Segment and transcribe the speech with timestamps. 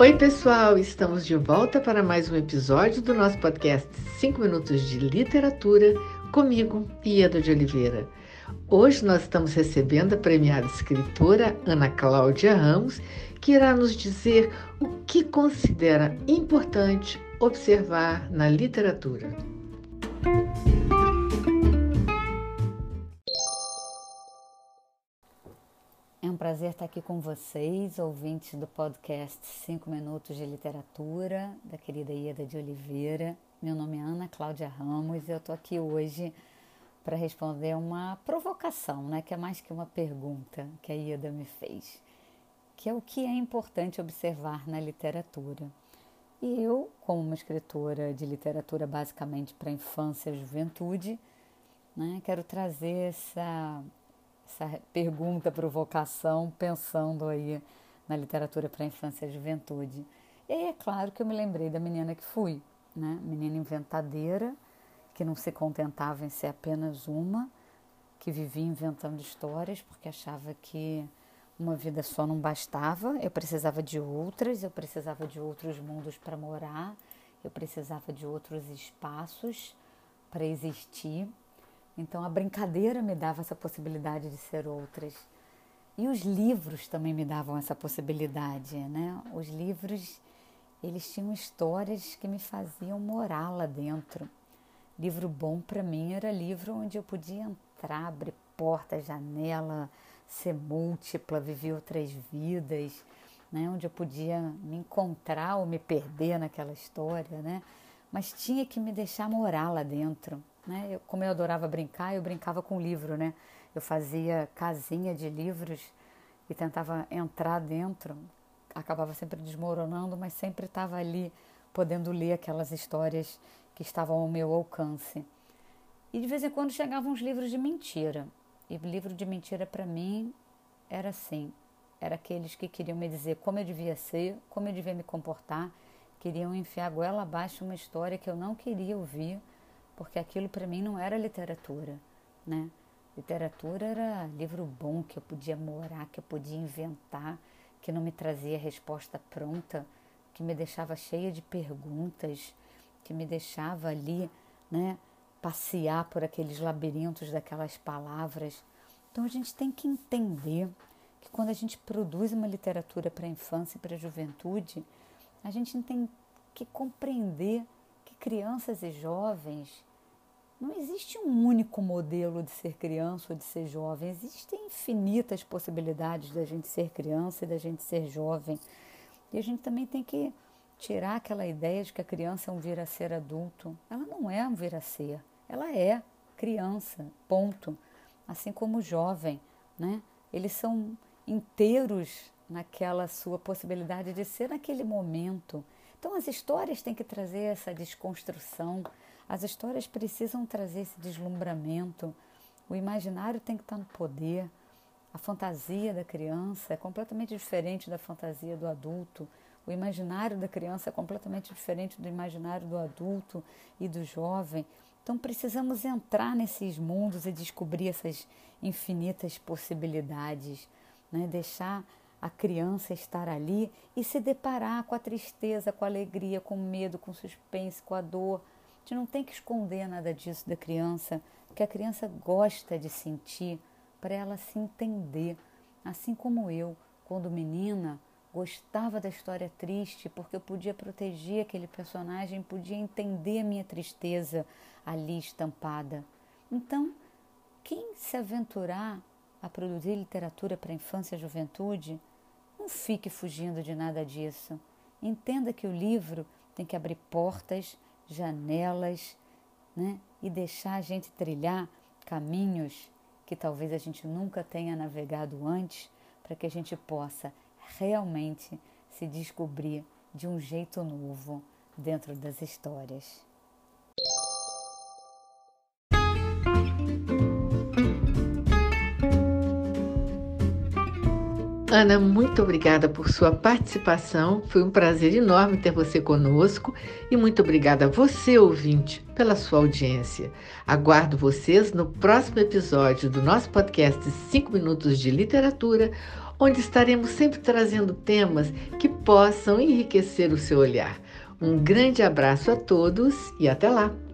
[0.00, 0.78] Oi, pessoal!
[0.78, 3.88] Estamos de volta para mais um episódio do nosso podcast
[4.20, 5.92] 5 Minutos de Literatura,
[6.30, 8.06] comigo, Ieda de Oliveira.
[8.68, 13.02] Hoje nós estamos recebendo a premiada escritora Ana Cláudia Ramos,
[13.40, 19.36] que irá nos dizer o que considera importante observar na literatura.
[26.28, 31.78] É um prazer estar aqui com vocês, ouvintes do podcast 5 Minutos de Literatura, da
[31.78, 33.34] querida Ieda de Oliveira.
[33.62, 36.34] Meu nome é Ana Cláudia Ramos e eu estou aqui hoje
[37.02, 41.46] para responder uma provocação, né, que é mais que uma pergunta que a Ieda me
[41.46, 41.98] fez,
[42.76, 45.66] que é o que é importante observar na literatura.
[46.42, 51.18] E eu, como uma escritora de literatura basicamente para infância e juventude,
[51.96, 53.82] né, quero trazer essa
[54.58, 57.62] essa pergunta, provocação, pensando aí
[58.08, 60.04] na literatura para infância e juventude.
[60.48, 62.60] E aí é claro que eu me lembrei da menina que fui,
[62.96, 63.18] né?
[63.22, 64.54] Menina inventadeira,
[65.14, 67.48] que não se contentava em ser apenas uma,
[68.18, 71.08] que vivia inventando histórias porque achava que
[71.58, 76.36] uma vida só não bastava, eu precisava de outras, eu precisava de outros mundos para
[76.36, 76.96] morar,
[77.44, 79.76] eu precisava de outros espaços
[80.30, 81.28] para existir.
[81.98, 85.14] Então a brincadeira me dava essa possibilidade de ser outras.
[85.96, 89.20] E os livros também me davam essa possibilidade, né?
[89.34, 90.20] Os livros,
[90.80, 94.30] eles tinham histórias que me faziam morar lá dentro.
[94.96, 99.90] Livro bom para mim era livro onde eu podia entrar, abrir porta, janela,
[100.28, 102.92] ser múltipla, viver outras vidas,
[103.50, 103.68] né?
[103.68, 107.60] Onde eu podia me encontrar ou me perder naquela história, né?
[108.12, 110.40] Mas tinha que me deixar morar lá dentro.
[110.68, 110.86] Né?
[110.90, 113.32] Eu, como eu adorava brincar, eu brincava com livro, né?
[113.74, 115.80] Eu fazia casinha de livros
[116.48, 118.14] e tentava entrar dentro.
[118.74, 121.32] Acabava sempre desmoronando, mas sempre estava ali
[121.72, 123.40] podendo ler aquelas histórias
[123.74, 125.24] que estavam ao meu alcance.
[126.12, 128.28] E de vez em quando chegavam uns livros de mentira.
[128.68, 130.34] E livro de mentira para mim
[130.90, 131.50] era assim,
[131.98, 135.70] era aqueles que queriam me dizer como eu devia ser, como eu devia me comportar,
[136.20, 139.40] queriam enfiar goela abaixo uma história que eu não queria ouvir
[139.98, 141.98] porque aquilo para mim não era literatura,
[142.46, 142.70] né?
[143.16, 147.36] Literatura era livro bom que eu podia morar, que eu podia inventar,
[147.82, 149.84] que não me trazia resposta pronta,
[150.32, 152.54] que me deixava cheia de perguntas,
[153.02, 154.30] que me deixava ali,
[154.70, 154.96] né,
[155.42, 158.62] passear por aqueles labirintos daquelas palavras.
[159.10, 160.68] Então a gente tem que entender
[161.20, 164.84] que quando a gente produz uma literatura para a infância e para a juventude,
[165.42, 166.08] a gente tem
[166.54, 167.64] que compreender
[168.04, 169.87] que crianças e jovens
[170.60, 174.10] não existe um único modelo de ser criança ou de ser jovem.
[174.10, 178.58] Existem infinitas possibilidades da gente ser criança e da gente ser jovem.
[179.32, 180.32] E a gente também tem que
[180.78, 183.76] tirar aquela ideia de que a criança é um vir a ser adulto.
[183.88, 185.20] Ela não é um vir a ser.
[185.48, 186.02] Ela é
[186.36, 187.78] criança, ponto.
[188.26, 189.40] Assim como o jovem,
[189.78, 190.02] né?
[190.32, 195.64] Eles são inteiros naquela sua possibilidade de ser naquele momento.
[195.98, 198.82] Então as histórias têm que trazer essa desconstrução
[199.28, 202.14] as histórias precisam trazer esse deslumbramento.
[202.68, 204.48] O imaginário tem que estar no poder.
[205.12, 209.28] A fantasia da criança é completamente diferente da fantasia do adulto.
[209.66, 213.44] O imaginário da criança é completamente diferente do imaginário do adulto
[213.78, 214.64] e do jovem.
[215.02, 218.26] Então precisamos entrar nesses mundos e descobrir essas
[218.62, 220.66] infinitas possibilidades,
[221.12, 221.26] né?
[221.26, 221.84] deixar
[222.20, 226.58] a criança estar ali e se deparar com a tristeza, com a alegria, com o
[226.58, 228.40] medo, com o suspense, com a dor
[228.88, 231.20] gente não tem que esconder nada disso da criança,
[231.54, 233.60] que a criança gosta de sentir
[234.00, 235.36] para ela se entender,
[235.84, 238.00] assim como eu, quando menina,
[238.32, 244.46] gostava da história triste porque eu podia proteger aquele personagem, podia entender a minha tristeza
[244.86, 246.02] ali estampada.
[246.50, 246.94] Então,
[247.62, 249.02] quem se aventurar
[249.42, 252.00] a produzir literatura para infância e juventude,
[252.58, 254.58] não fique fugindo de nada disso.
[255.02, 256.24] Entenda que o livro
[256.54, 257.76] tem que abrir portas
[258.08, 259.16] janelas,
[259.76, 260.00] né?
[260.22, 261.68] E deixar a gente trilhar
[262.04, 262.90] caminhos
[263.26, 265.90] que talvez a gente nunca tenha navegado antes,
[266.22, 267.32] para que a gente possa
[267.78, 268.58] realmente
[268.90, 269.84] se descobrir
[270.14, 271.42] de um jeito novo
[271.76, 273.27] dentro das histórias.
[281.70, 284.42] Ana, muito obrigada por sua participação.
[284.48, 286.74] Foi um prazer enorme ter você conosco
[287.10, 290.32] e muito obrigada a você, ouvinte, pela sua audiência.
[290.66, 294.00] Aguardo vocês no próximo episódio do nosso podcast
[294.30, 295.90] 5 Minutos de Literatura,
[296.40, 300.98] onde estaremos sempre trazendo temas que possam enriquecer o seu olhar.
[301.38, 304.07] Um grande abraço a todos e até lá!